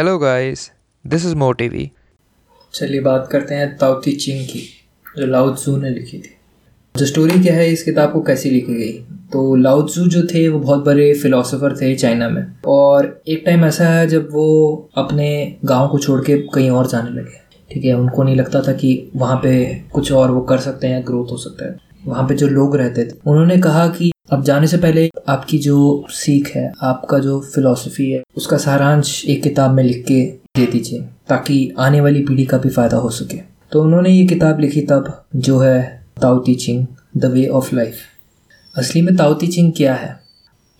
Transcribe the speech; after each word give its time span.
Hello 0.00 0.18
guys 0.18 0.72
this 1.06 1.26
is 1.26 1.34
Mo 1.34 1.52
TV 1.52 1.92
चलिए 2.74 3.00
बात 3.00 3.28
करते 3.32 3.54
हैं 3.54 3.76
ताओती 3.76 4.12
चिंग 4.12 4.44
की, 4.44 4.86
जो 5.18 5.50
त्सू 5.50 5.76
ने 5.76 5.90
लिखी 5.90 6.18
थी। 6.18 6.36
जो 6.96 7.06
स्टोरी 7.06 7.42
क्या 7.42 7.54
है, 7.54 7.72
इस 7.72 7.82
किताब 7.82 8.12
को 8.12 8.22
कैसी 8.22 8.50
लिखी 8.50 8.74
गई? 8.74 8.92
तो 9.32 9.86
त्सू 9.86 10.06
जो 10.06 10.22
थे, 10.22 10.48
वो 10.48 10.58
बहुत 10.58 10.84
बड़े 10.84 11.14
फिलोसोफर 11.14 11.76
थे 11.76 11.94
चाइना 11.94 12.28
में। 12.28 12.46
और 12.66 13.22
एक 13.28 13.42
टाइम 13.46 13.64
ऐसा 13.64 13.84
है, 13.84 14.06
जब 14.06 14.28
वो 14.32 14.90
अपने 14.94 15.56
गाँव 15.64 15.88
को 15.88 15.98
छोड़ 15.98 16.24
के 16.24 16.38
कहीं 16.38 16.70
और 16.70 16.86
जाने 16.86 17.10
लगे। 17.10 17.74
ठीक 17.74 17.84
है, 17.84 17.94
उनको 17.94 18.22
नहीं 18.22 18.36
लगता 18.36 18.60
था 18.60 18.72
कि 18.72 19.10
वहाँ 19.16 19.36
पे 19.36 19.82
कुछ 19.92 20.12
और 20.12 20.30
वो 20.30 20.40
कर 20.40 20.58
सकते 20.58 20.86
हैं 20.86 21.06
ग्रोथ 21.06 21.32
हो 21.32 21.36
सकता 21.36 21.64
है। 21.66 21.76
वहाँ 22.06 22.28
पे 22.28 22.34
जो 22.34 22.48
लोग 22.48 22.76
रहते 22.76 23.04
थे, 23.04 23.10
उन्होंने 23.26 23.58
कहा 23.58 23.88
कि 23.88 24.12
अब 24.30 24.42
जाने 24.42 24.66
से 24.66 24.76
पहले 24.76 25.09
आपकी 25.28 25.58
जो 25.58 26.06
सीख 26.10 26.48
है, 26.48 26.72
आपका 26.82 27.18
जो 27.18 27.40
फिलॉसफी 27.40 28.10
है, 28.10 28.22
उसका 28.36 28.56
सारांश 28.56 29.24
एक 29.24 29.42
किताब 29.42 29.70
में 29.70 29.84
लिख 29.84 30.04
के 30.08 30.20
दे 30.56 30.66
दीजिए, 30.66 31.00
ताकि 31.28 31.74
आने 31.78 32.00
वाली 32.00 32.20
पीढ़ी 32.20 32.44
का 32.44 32.58
भी 32.58 32.68
फ़ायदा 32.68 32.96
हो 32.96 33.10
सके। 33.10 33.36
तो 33.72 33.82
उन्होंने 33.82 34.10
ये 34.10 34.26
किताब 34.26 34.60
लिखी 34.60 34.80
तब, 34.80 35.24
जो 35.36 35.58
है 35.58 36.06
Tao 36.22 36.38
teaching 36.38 36.86
the 37.16 37.24
way 37.24 37.46
of 37.46 37.74
life 37.74 37.94
असली 38.78 39.02
में 39.02 39.16
ताओ 39.16 39.34
टीचिंग 39.34 39.72
क्या 39.76 39.94
है? 39.94 40.20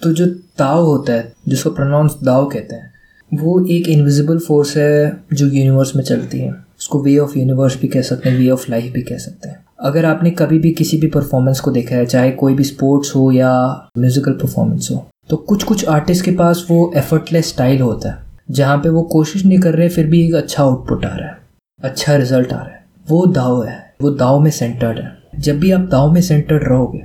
तो 0.03 0.13
जो 0.13 0.27
ताओ 0.27 0.85
होता 0.85 1.13
है, 1.13 1.33
जिसको 1.49 1.71
प्रोनाउंस 1.71 2.17
दाओ 2.25 2.51
कहते 2.51 2.75
हैं, 2.75 2.93
वो 3.35 3.67
एक 3.67 3.89
इनविजिबल 3.89 4.39
फोर्स 4.39 4.77
है 4.77 5.25
जो 5.33 5.47
यूनिवर्स 5.47 5.97
में 5.97 6.05
चलती 6.05 6.39
है। 6.39 6.51
उसको 6.51 7.03
वे 7.03 7.19
ऑफ़ 7.19 7.39
यूनिवर्स 7.39 7.81
भी 7.81 7.89
कह 7.89 8.03
सकते 8.03 8.31
हैं 8.31 8.39
वे 8.39 8.51
ऑफ़ 8.51 8.71
लाइफ 8.71 8.93
भी 8.93 9.03
कह 9.03 9.19
सकते 9.19 9.49
हैं। 9.49 9.65
अगर 9.81 10.05
आपने 10.05 10.31
कभी 10.31 10.59
भी 10.59 10.71
किसी 10.73 10.97
भी 10.97 11.07
परफॉर्मेंस 11.07 11.61
को 11.61 11.71
देखा 11.71 11.97
है, 11.97 12.07
चाहे 12.07 12.31
कोई 12.33 12.55
भी 12.55 12.65
स्पोर्ट्स 12.65 13.15
हो 13.17 13.31
या 13.33 13.53
म्यूजिकल 13.99 14.33
परफॉर्मेंस 14.33 14.89
हो 14.91 15.07
तो 15.31 15.37
कुछ 15.37 15.63
कुछ 15.65 15.85
आर्टिस्ट 15.89 16.25
के 16.25 16.31
पास 16.31 16.65
वो 16.71 16.93
एफर्टलेस 16.97 17.49
स्टाइल 17.49 17.81
होता 17.81 18.11
है, 18.11 18.19
जहाँ 18.51 18.77
पे 18.79 18.89
वो 18.89 19.03
कोशिश 19.03 19.45
नहीं 19.45 19.59
कर 19.59 19.75
रहे, 19.75 19.89
फिर 19.89 20.07
भी 20.07 20.27
एक 20.27 20.35
अच्छा 20.35 20.63
आउटपुट 20.63 21.05
आ 21.05 21.15
रहा 21.15 21.29
है 21.29 21.39
अच्छा 21.81 22.17
रिज़ल्ट 22.17 22.53
आ 22.53 22.57
रहा 22.57 22.67
है। 22.67 22.85
वो 23.09 23.25
दाव 23.27 23.63
है, 23.65 23.95
वो 24.03 24.11
दाव 24.13 24.41
में 24.41 24.51
सेंटर्ड 24.51 24.99
है। 24.99 25.19
जब 25.39 25.59
भी 25.61 25.71
आप 25.71 25.89
दाव 25.91 26.13
में 26.13 26.21
सेंटर्ड 26.21 26.65
रहोगे 26.65 27.05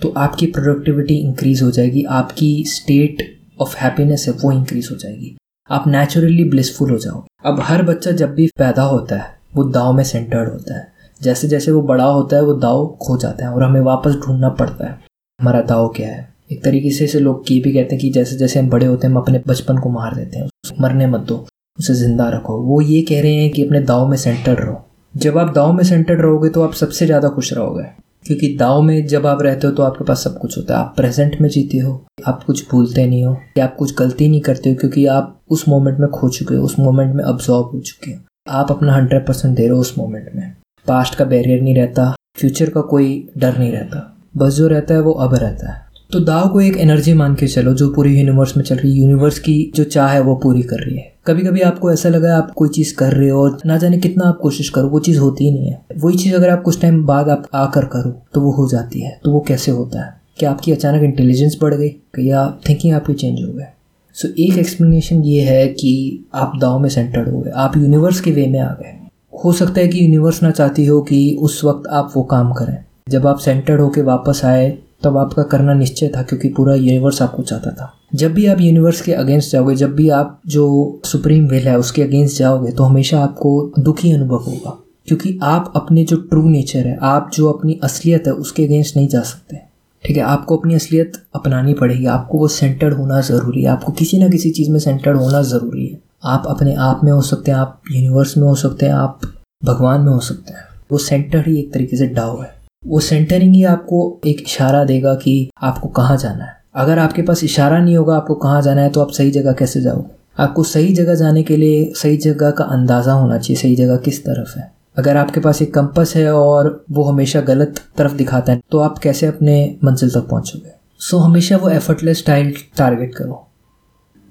तो 0.00 0.12
आपकी 0.16 0.46
प्रोडक्टिविटी 0.46 1.14
इंक्रीज 1.16 1.62
हो 1.62 1.70
जाएगी, 1.70 2.02
आपकी 2.02 2.64
स्टेट 2.66 3.22
ऑफ़ 3.60 3.76
हैप्पीनेस 3.76 4.26
है, 4.28 4.34
वो 4.34 4.52
इंक्रीज 4.52 4.88
हो 4.92 4.96
जाएगी। 4.96 5.36
आप 5.70 5.86
नेचुरली 5.88 6.44
ब्लिसफुल 6.44 6.90
हो 6.90 6.98
जाओगे। 6.98 7.48
अब 7.48 7.60
हर 7.60 7.82
बच्चा 7.82 8.10
जब 8.12 8.34
भी 8.34 8.46
पैदा 8.58 8.82
होता 8.84 9.16
है, 9.16 9.34
वो 9.54 9.64
दाव 9.64 9.92
में 9.92 10.04
सेंटर्ड 10.04 10.52
होता 10.52 10.74
है। 10.74 10.94
जैसे 11.20 11.48
जैसे 11.48 11.72
वो 11.72 11.82
बड़ा 11.82 12.04
होता 12.04 12.36
है, 12.36 12.42
वो 12.42 12.54
दाव 12.54 12.86
खो 13.02 13.16
जाता 13.16 13.46
है 13.46 13.52
और 13.52 13.62
हमें 13.62 13.80
वापस 13.80 14.14
ढूंढना 14.26 14.48
पड़ता 14.50 14.86
है। 14.86 14.98
हमारा 15.40 15.60
दाव 15.62 15.88
क्या 15.88 16.08
है? 16.08 16.28
एक 16.52 16.62
तरीके 16.64 16.90
से 16.90 17.06
से 17.06 17.20
लोग 17.20 17.50
ये 17.50 17.60
भी 17.60 17.72
कहते 17.72 17.94
हैं 17.94 18.00
कि 18.00 18.10
जैसे 18.10 18.36
जैसे 18.36 18.58
हम 18.60 18.68
बड़े 18.70 18.86
होते 18.86 19.06
हैं, 19.06 19.14
हम 19.14 19.20
अपने 19.20 19.42
बचपन 19.48 19.78
को 19.78 19.90
मार 19.90 20.14
देते 20.14 20.38
हैं। 20.38 20.48
मरने 20.80 21.06
मत 21.06 21.20
दो, 21.20 21.46
उसे 21.78 21.94
ज़िंदा 21.94 22.28
रखो। 22.28 22.58
वो 22.62 22.80
ये 22.80 23.00
कह 23.02 23.22
रहे 23.22 23.34
हैं 23.34 23.50
कि 23.50 23.64
अपने 23.66 23.80
दाव 23.82 24.08
में 24.08 24.16
सेंटर्ड 24.16 24.60
रहो। 24.60 24.82
जब 25.14 25.38
आप 25.38 25.52
दाव 25.54 25.72
में 25.72 25.82
सेंटर्ड 25.84 26.20
रहोगे 26.20 26.48
तो 26.48 26.62
आप 26.62 26.72
सबसे 26.74 27.06
ज़्यादा 27.06 27.28
खुश 27.28 27.52
रहोगे। 27.52 27.84
क्योंकि 28.26 28.48
दाव 28.58 28.80
में 28.82 29.06
जब 29.06 29.26
आप 29.26 29.42
रहते 29.42 29.66
हो 29.66 29.72
तो 29.72 29.82
आपके 29.82 30.04
पास 30.04 30.22
सब 30.24 30.38
कुछ 30.38 30.56
होता 30.58 30.74
है। 30.74 30.80
आप 30.80 30.94
प्रेजेंट 30.96 31.36
में 31.40 31.48
जीते 31.48 31.78
हो, 31.78 31.92
आप 32.26 32.42
कुछ 32.44 32.68
भूलते 32.70 33.06
नहीं 33.06 33.24
हो, 33.24 33.36
या 33.58 33.64
आप 33.64 33.76
कुछ 33.76 33.94
गलती 33.94 34.28
नहीं 34.28 34.40
करते 34.40 34.70
हो, 34.70 34.76
क्योंकि 34.76 35.06
आप 35.06 35.40
उस 35.50 35.68
मोमेंट 35.68 35.98
में 36.00 36.08
खो 36.10 36.28
चुके 36.28 36.54
हो, 36.54 36.64
उस 36.64 36.78
मोमेंट 36.78 37.14
में 37.14 37.24
अब्जॉर्व 37.24 37.66
हो 37.66 37.80
चुके 37.80 38.10
हो। 38.10 38.18
आप 38.48 38.70
अपना 38.70 38.94
हंड्रेड 38.94 39.26
परसेंट 39.26 39.56
दे 39.56 39.62
रहे 39.62 39.72
हो 39.72 39.80
उस 39.80 39.94
मोमेंट 39.98 40.30
में। 40.34 40.52
पास्ट 40.88 41.14
का 41.14 41.24
बैरियर 41.24 41.62
नहीं 41.62 41.74
रहता 41.74 42.14
फ्यूचर 42.36 42.70
का 42.70 42.80
कोई 42.80 43.28
डर 43.38 43.58
नहीं 43.58 43.72
रहता। 43.72 44.16
बस 44.36 44.54
जो 44.54 44.68
रहता 44.68 44.94
है 44.94 45.00
वो 45.00 45.12
अब 45.12 45.34
रहता 45.34 45.72
है। 45.72 45.86
तो 46.12 46.20
दाव 46.20 46.48
को 46.48 46.60
एक 46.60 46.76
एनर्जी 46.76 47.14
मान 47.14 47.34
के 47.34 47.46
चलो, 47.46 47.74
जो 47.74 47.88
पूरी 47.88 48.20
यूनिवर्स 48.20 48.56
में 48.56 48.64
चल 48.64 48.76
रही 48.76 48.92
है। 48.92 48.98
यूनिवर्स 48.98 49.38
की 49.38 49.72
जो 49.74 49.84
चाह 49.84 50.08
है 50.08 50.20
वो 50.20 50.34
पूरी 50.34 50.62
कर 50.62 50.76
रही 50.76 50.96
है। 50.96 51.12
कभी 51.26 51.42
कभी 51.42 51.60
आपको 51.60 51.92
ऐसा 51.92 52.08
लगा 52.08 52.36
आप 52.36 52.50
कोई 52.50 52.68
चीज़ 52.68 52.94
कर 52.94 53.12
रहे 53.12 53.28
हो 53.28 53.42
और 53.42 53.58
ना 53.66 53.76
जाने 53.76 53.98
कितना 53.98 54.24
आप 54.24 54.38
कोशिश 54.42 54.68
करो, 54.68 54.88
वो 54.88 55.00
चीज़ 55.00 55.18
होती 55.18 55.44
ही 55.44 55.50
नहीं 55.50 55.70
है। 55.70 55.82
वही 55.98 56.16
चीज़ 56.16 56.34
अगर 56.34 56.50
आप 56.50 56.62
कुछ 56.62 56.80
टाइम 56.80 57.06
बाद 57.06 57.28
आप 57.28 57.48
आकर 57.54 57.84
करो 57.84 58.22
तो 58.34 58.40
वो 58.40 58.50
हो 58.50 58.68
जाती 58.68 59.00
है। 59.00 59.20
तो 59.24 59.32
वो 59.32 59.40
कैसे 59.40 59.70
होता 59.70 60.06
है? 60.06 60.20
क्या 60.38 60.50
आपकी 60.50 60.72
अचानक 60.72 61.02
इंटेलिजेंस 61.02 61.58
बढ़ 61.62 61.74
गई? 61.74 61.96
या 62.18 62.58
थिंकिंग 62.68 62.94
आपकी 62.94 63.14
चेंज 63.14 63.42
हो 63.42 63.52
गए? 63.52 63.66
सो 64.14 64.28
एक 64.28 64.58
एक्सप्लेनेशन 64.58 65.22
ये 65.22 65.42
है 65.42 65.68
कि 65.68 66.24
आप 66.34 66.52
दाव 66.60 66.78
में 66.78 66.88
सेंटर्ड 66.88 67.28
हो 67.28 67.40
गए। 67.40 67.50
आप 67.50 67.76
यूनिवर्स 67.76 68.20
के 68.20 68.30
वे 68.30 68.46
में 68.46 68.60
आ 68.60 68.72
गए। 68.72 69.05
हो 69.44 69.52
सकता 69.52 69.80
है 69.80 69.88
कि 69.88 70.04
यूनिवर्स 70.04 70.42
ना 70.42 70.50
चाहती 70.50 70.86
हो 70.86 71.00
कि 71.00 71.38
उस 71.40 71.64
वक्त 71.64 71.88
आप 71.88 72.12
वो 72.16 72.22
काम 72.22 72.52
करें। 72.52 72.84
जब 73.08 73.26
आप 73.26 73.38
सेंटर्ड 73.38 73.80
होके 73.80 74.02
वापस 74.02 74.40
आए, 74.44 74.78
तब 75.02 75.16
आपका 75.16 75.42
करना 75.42 75.74
निश्चय 75.74 76.08
था 76.08 76.22
क्योंकि 76.22 76.48
पूरा 76.48 76.74
यूनिवर्स 76.74 77.22
आपको 77.22 77.42
चाहता 77.42 77.70
था। 77.70 77.92
जब 78.14 78.32
भी 78.32 78.46
आप 78.46 78.60
यूनिवर्स 78.60 79.00
के 79.00 79.12
अगेंस्ट 79.12 79.52
जाओगे, 79.52 79.74
जब 79.74 79.94
भी 79.94 80.08
आप 80.08 80.40
जो 80.46 81.00
सुप्रीम 81.04 81.46
विल 81.46 81.68
है, 81.68 81.78
उसके 81.78 82.02
अगेंस्ट 82.02 82.38
जाओगे 82.38 82.72
तो 82.72 82.84
हमेशा 82.84 83.20
आपको 83.20 83.72
दुखी 83.78 84.12
अनुभव 84.12 84.36
होगा। 84.36 84.82
क्योंकि 85.06 85.38
आप 85.42 85.72
अपने 85.76 86.04
जो 86.04 86.16
ट्रू 86.16 86.48
नेचर 86.48 86.86
है, 86.86 86.98
आप 87.02 87.30
जो 87.34 87.50
अपनी 87.50 87.80
असलियत 87.82 88.24
है, 88.26 88.32
उसके 88.32 88.64
अगेंस्ट 88.64 88.96
नहीं 88.96 89.08
जा 89.08 89.20
सकते। 89.20 89.60
ठीक 90.04 90.16
है, 90.16 90.22
आपको 90.22 90.56
अपनी 90.56 90.74
असलियत 90.74 91.12
अपनानी 91.34 91.74
पड़ेगी। 91.74 92.06
आपको 92.06 92.38
वो 92.38 92.48
सेंटर्ड 92.48 92.94
होना 92.94 93.20
ज़रूरी 93.20 93.62
है। 93.62 93.68
आपको 93.68 93.92
किसी 93.92 94.18
ना 94.18 94.28
किसी 94.28 94.50
चीज़ 94.50 94.70
में 94.70 94.78
सेंटर्ड 94.78 95.16
होना 95.16 95.42
ज़रूरी 95.42 95.86
है। 95.86 96.05
आप 96.22 96.44
अपने 96.46 96.74
आप 96.74 97.00
में 97.04 97.12
हो 97.12 97.20
सकते 97.22 97.50
हैं 97.50 97.58
आप 97.58 97.82
यूनिवर्स 97.92 98.36
में 98.36 98.46
हो 98.48 98.54
सकते 98.54 98.86
हैं 98.86 98.92
आप 98.92 99.20
भगवान 99.64 100.00
में 100.00 100.12
हो 100.12 100.20
सकते 100.20 100.52
हैं। 100.52 100.64
वो 100.92 100.98
सेंटर 100.98 101.48
ही 101.48 101.58
एक 101.58 101.72
तरीके 101.74 101.96
से 101.96 102.06
डाव 102.06 102.42
है। 102.42 102.54
वो 102.86 103.00
सेंटरिंग 103.00 103.54
ही 103.54 103.62
आपको 103.64 104.20
एक 104.26 104.40
इशारा 104.40 104.84
देगा 104.84 105.14
कि 105.14 105.50
आपको 105.62 105.88
कहाँ 105.88 106.16
जाना 106.16 106.44
है। 106.44 106.54
अगर 106.74 106.98
आपके 106.98 107.22
पास 107.22 107.44
इशारा 107.44 107.78
नहीं 107.78 107.96
होगा 107.96 108.16
आपको 108.16 108.34
कहाँ 108.34 108.62
जाना 108.62 108.82
है 108.82 108.90
तो 108.90 109.00
आप 109.00 109.10
सही 109.10 109.30
जगह 109.30 109.52
कैसे 109.52 109.80
जाओगे? 109.80 110.14
आपको 110.38 110.62
सही 110.62 110.94
जगह 110.94 111.14
जाने 111.14 111.42
के 111.42 111.56
लिए 111.56 111.92
सही 111.96 112.16
जगह 112.16 112.50
का 112.50 112.64
अंदाज़ा 112.64 113.12
होना 113.12 113.38
चाहिए 113.38 113.62
सही 113.62 113.76
जगह 113.76 113.96
किस 113.96 114.24
तरफ़ 114.24 114.58
है। 114.58 114.70
अगर 114.98 115.16
आपके 115.16 115.40
पास 115.40 115.62
एक 115.62 115.74
कंपस 115.74 116.12
है 116.16 116.32
और 116.34 116.84
वो 116.90 117.02
हमेशा 117.04 117.40
गलत 117.40 117.80
तरफ़ 117.96 118.12
दिखाता 118.12 118.52
है 118.52 118.60
तो 118.70 118.78
आप 118.78 118.98
कैसे 118.98 119.26
अपने 119.26 119.76
मंजिल 119.84 120.10
तक 120.10 120.28
पहुंचोगे? 120.30 120.70
सो 121.00 121.16
so, 121.16 121.24
हमेशा 121.24 121.56
वो 121.56 121.68
एफर्टलेस 121.68 122.18
स्टाइल 122.18 122.54
टारगेट 122.76 123.14
करो। 123.14 123.45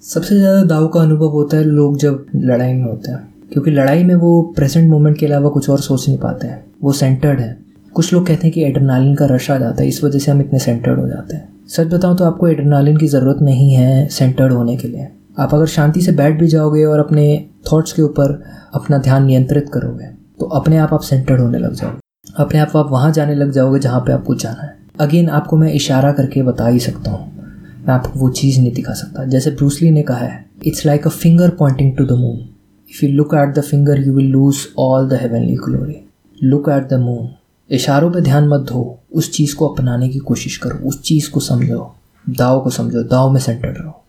सबसे 0.05 0.35
ज़्यादा 0.38 0.63
दाव 0.66 0.88
का 0.88 0.99
अनुभव 1.01 1.29
होता 1.29 1.57
है 1.57 1.63
लोग 1.63 1.97
जब 1.97 2.25
लड़ाई 2.35 2.73
में 2.73 2.83
होते 2.83 3.11
हैं, 3.11 3.19
क्योंकि 3.53 3.71
लड़ाई 3.71 4.03
में 4.03 4.13
वो 4.16 4.41
प्रेजेंट 4.55 4.89
मोमेंट 4.89 5.17
के 5.17 5.25
अलावा 5.25 5.49
कुछ 5.49 5.69
और 5.69 5.79
सोच 5.79 6.07
नहीं 6.07 6.17
पाते 6.19 6.47
हैं। 6.47 6.63
वो 6.83 6.91
सेंटर्ड 6.93 7.39
है। 7.39 7.57
कुछ 7.95 8.11
लोग 8.13 8.25
कहते 8.27 8.43
हैं 8.43 8.51
कि 8.51 8.63
एड्रेनालिन 8.63 9.16
का 9.16 9.25
रश 9.25 9.49
आ 9.51 9.57
जाता 9.57 9.81
है, 9.81 9.88
इस 9.89 10.03
वजह 10.03 10.19
से 10.19 10.31
हम 10.31 10.41
इतने 10.41 10.59
सेंटर्ड 10.59 10.99
हो 10.99 11.07
जाते 11.07 11.35
हैं। 11.35 11.67
सच 11.67 11.88
बताऊँ 11.93 12.17
तो 12.17 12.25
आपको 12.25 12.47
एड्रेनालिन 12.47 12.97
की 12.97 13.07
ज़रूरत 13.07 13.41
नहीं 13.41 13.73
है 13.73 14.07
सेंटर्ड 14.09 14.53
होने 14.53 14.75
के 14.77 14.88
लिए। 14.88 15.07
आप 15.39 15.53
अगर 15.53 15.66
शांति 15.67 16.01
से 16.01 16.11
बैठ 16.13 16.39
भी 16.39 16.47
जाओगे 16.47 16.83
और 16.85 16.99
अपने 16.99 17.25
थॉट्स 17.72 17.93
के 17.93 18.01
ऊपर 18.01 18.41
अपना 18.75 18.97
ध्यान 18.99 19.25
नियंत्रित 19.25 19.69
करोगे 19.73 20.05
तो 20.39 20.45
अपने 20.55 20.77
आप 20.77 20.93
आप 20.93 21.01
सेंटर्ड 21.03 21.41
होने 21.41 21.59
लग 21.59 21.73
जाओगे। 21.73 21.99
अपने 22.37 22.59
आप 22.59 22.77
आप 22.77 22.91
वहाँ 22.91 23.11
जाने 23.11 23.35
लग 23.35 23.51
जाओगे 23.51 23.79
जहाँ 23.79 23.99
पे 23.99 24.11
आपको 24.13 24.35
जाना 24.35 24.61
है। 24.61 24.75
अगेन 24.99 25.29
आपको 25.31 25.57
मैं 25.57 25.73
इशारा 25.73 26.11
करके 26.13 26.43
बता 26.43 26.67
ही 26.67 26.79
सकता 26.81 27.11
हूँ। 27.11 27.31
मैं 27.88 27.94
आपको 27.94 28.19
वो 28.19 28.29
चीज़ 28.29 28.59
नहीं 28.59 28.72
दिखा 28.73 28.94
सकता। 28.94 29.23
जैसे 29.25 29.51
ब्रूसली 29.51 29.91
ने 29.91 30.01
कहा 30.01 30.18
है 30.18 30.46
it's 30.66 30.85
like 30.85 31.07
a 31.07 31.09
finger 31.09 31.50
pointing 31.50 31.96
to 31.97 32.06
the 32.06 32.12
moon 32.12 32.38
if 32.91 33.06
you 33.06 33.12
look 33.12 33.34
at 33.35 33.56
the 33.56 33.62
finger 33.62 34.01
you 34.07 34.13
will 34.13 34.25
lose 34.25 34.57
all 34.79 35.09
the 35.09 35.13
heavenly 35.13 35.56
glory 35.56 35.96
look 36.44 36.69
at 36.69 36.90
the 36.90 36.94
moon 36.94 37.29
इशारों 37.72 38.12
पे 38.12 38.22
ध्यान 38.22 38.47
मत 38.47 38.59
दो। 38.59 39.00
उस 39.13 39.31
चीज़ 39.31 39.56
को 39.56 39.68
अपनाने 39.68 40.09
की 40.09 40.19
कोशिश 40.19 40.57
करो। 40.57 40.88
उस 40.88 41.01
चीज़ 41.01 41.29
को 41.31 41.40
समझो। 41.40 41.96
दाव 42.29 42.62
को 42.62 42.69
समझो। 42.69 43.03
दाव 43.03 43.31
में 43.31 43.40
सेंटर्ड 43.40 43.78
रहो। 43.78 44.03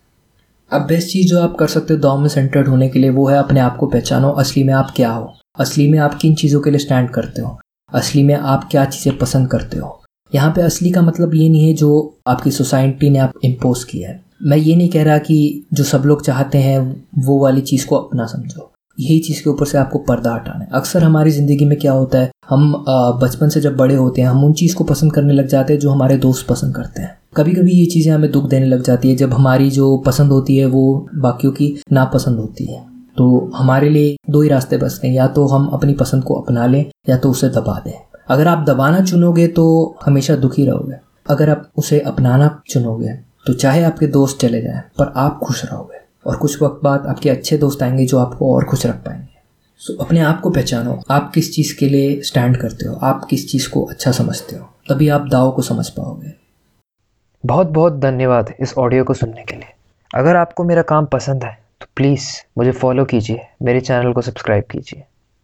अब 0.73 0.83
बेस्ट 0.83 1.09
चीज़ 1.09 1.29
जो 1.29 1.41
आप 1.41 1.57
कर 1.61 1.67
सकते 1.67 1.95
हो 1.95 2.01
दाव 2.01 2.19
में 2.19 2.29
सेंटर्ड 2.29 2.69
होने 2.69 2.89
के 2.89 2.99
लिए, 2.99 3.11
वो 3.11 3.29
है 3.29 3.39
अपने 3.39 3.61
आप 3.61 3.77
को 3.77 3.87
पहचानो। 3.87 4.31
असली 4.31 4.65
में 4.65 4.75
आप 4.75 4.93
क्या 4.97 5.11
हो? 5.11 5.33
असली 5.59 5.91
में 5.91 5.99
आप 5.99 6.15
किन 6.15 6.35
चीज़ों 6.35 6.61
के 6.61 6.71
लिए 6.71 6.79
स्टैंड 6.79 7.11
करते 7.11 7.43
हो? 7.43 7.59
असली 7.95 8.23
में 8.23 8.35
आप 8.35 8.69
क्या 8.71 8.85
चीज़ें 8.85 9.19
पसंद 9.19 9.49
करते 9.49 9.79
हो? 9.79 10.03
यहाँ 10.33 10.51
पे 10.51 10.63
असली 10.63 10.91
का 10.91 11.03
मतलब 11.03 11.35
ये 11.35 11.49
नहीं 11.49 11.67
है 11.67 11.75
जो 11.75 12.19
आपकी 12.27 12.51
सोसाइटी 12.51 13.11
ने 13.11 13.19
आप 13.19 13.33
इम्पोज 13.45 13.85
किया 13.85 14.09
है। 14.11 14.21
मैं 14.43 14.57
ये 14.57 14.75
नहीं 14.77 14.89
कह 14.89 15.05
रहा 15.05 15.19
कि 15.19 15.67
जो 15.73 15.85
सब 15.85 16.03
लोग 16.07 16.23
चाहते 16.23 16.59
हैं, 16.59 17.05
वो 17.19 17.39
वाली 17.39 17.61
चीज़ 17.63 17.87
को 17.87 17.97
अपना 17.97 18.27
समझो। 18.27 18.71
यही 18.99 19.19
चीज़ 19.19 19.43
के 19.45 19.51
ऊपर 19.51 19.67
से 19.67 19.79
आपको 19.79 19.99
पर्दा 19.99 20.35
हटाना 20.35 20.65
है। 20.65 20.69
अक्सर 20.75 21.03
हमारी 21.03 21.31
ज़िंदगी 21.31 21.65
में 21.65 21.79
क्या 21.79 21.93
होता 21.93 22.19
है, 22.19 22.31
हम 22.49 22.73
बचपन 23.23 23.49
से 23.49 23.61
जब 23.61 23.77
बड़े 23.77 23.95
होते 23.95 24.21
हैं, 24.21 24.29
हम 24.29 24.45
उन 24.45 24.53
चीज़ 24.53 24.75
को 24.75 24.85
पसंद 24.85 25.13
करने 25.13 25.33
लग 25.33 25.47
जाते 25.47 25.73
हैं 25.73 25.81
जो 25.81 25.91
हमारे 25.91 26.17
दोस्त 26.17 26.47
पसंद 26.49 26.75
करते 26.75 27.03
हैं। 27.03 27.17
कभी 27.37 27.53
कभी 27.53 27.73
ये 27.73 27.87
चीज़ें 27.87 28.13
हमें 28.13 28.31
दुख 28.33 28.49
देने 28.49 28.67
लग 28.67 28.83
जाती 28.83 29.09
है 29.09 29.17
जब 29.17 29.33
हमारी 29.33 29.71
जो 29.71 29.97
पसंद 29.99 30.33
होती 30.33 30.57
है, 30.57 30.67
वो 30.67 31.09
बाकियों 31.15 31.53
की 31.53 31.75
नापसंद 31.93 32.39
होती 32.39 32.65
है। 32.65 32.81
तो 33.17 33.51
हमारे 33.55 33.89
लिए 33.89 34.17
दो 34.31 34.43
ही 34.43 34.49
रास्ते 34.49 34.77
बचते 34.77 35.09
हैं, 35.09 35.15
या 35.15 35.27
तो 35.27 35.47
हम 35.47 35.67
अपनी 35.67 35.95
पसंद 35.95 36.25
को 36.25 36.35
अपना 36.35 36.67
लें, 36.67 36.85
या 37.09 37.17
तो 37.17 37.31
उसे 37.31 37.49
दबा 37.49 37.81
दें। 37.85 37.93
अगर 38.29 38.49
आप 38.49 38.65
दबाना 38.65 39.01
चुनोगे 39.01 39.47
तो 39.49 39.65
हमेशा 40.07 40.37
दुखी 40.37 40.65
रहोगे। 40.67 40.95
अगर 41.27 41.51
आप 41.51 41.71
उसे 41.77 42.01
अपनाना 42.01 42.49
चुनोगे 42.71 43.13
तो 43.47 43.53
चाहे 43.53 43.83
आपके 43.85 44.07
दोस्त 44.07 44.39
चले 44.41 44.61
जाएँ 44.63 44.81
पर 44.99 45.13
आप 45.17 45.39
खुश 45.45 45.65
रहोगे। 45.65 46.01
और 46.27 46.37
कुछ 46.37 46.63
वक्त 46.63 46.81
बाद 46.85 47.07
आपके 47.07 47.31
अच्छे 47.31 47.59
दोस्त 47.59 47.83
आएँगे 47.83 48.07
जो 48.07 48.19
आपको 48.19 48.55
और 48.55 48.65
खुश 48.65 48.87
रख 48.87 48.95
पाएँगे। 48.97 49.35
सो 49.81 49.93
so, 49.93 50.01
अपने 50.01 50.21
आप 50.21 50.41
को 50.41 50.51
पहचानो 50.51 50.99
आप 51.11 51.31
किस 51.35 51.55
चीज़ 51.55 51.77
के 51.79 51.89
लिए 51.89 52.21
स्टैंड 52.23 52.57
करते 52.57 52.89
हो 52.89 52.95
आप 53.03 53.27
किस 53.31 53.51
चीज़ 53.51 53.69
को 53.71 53.83
अच्छा 53.83 54.13
समझते 54.13 54.57
हो 54.57 54.69
तभी 54.89 55.09
आप 55.09 55.29
दाव 55.29 55.51
को 55.51 55.63
समझ 55.63 55.89
पाओगे। 55.89 56.33
बहुत 57.45 57.67
बहुत 57.67 57.99
धन्यवाद 58.01 58.53
इस 58.61 58.75
ऑडियो 58.79 59.05
को 59.05 59.15
सुनने 59.15 59.45
के 59.45 59.55
लिए। 59.55 59.73
अगर 60.11 60.37
आपको 60.37 60.65
मेरा 60.65 60.83
काम 60.83 61.07
पसंद 61.07 61.45
है 61.45 61.59
तो 61.81 61.87
प्लीज़ 61.97 62.29
मुझे 62.59 62.73
फॉलो 62.73 63.05
कीजिए 63.05 63.41
मेरे 63.63 63.81
चैनल 63.81 64.13
को 64.13 64.21
सब्सक्राइब 64.21 64.65
कीजिए। 64.71 65.05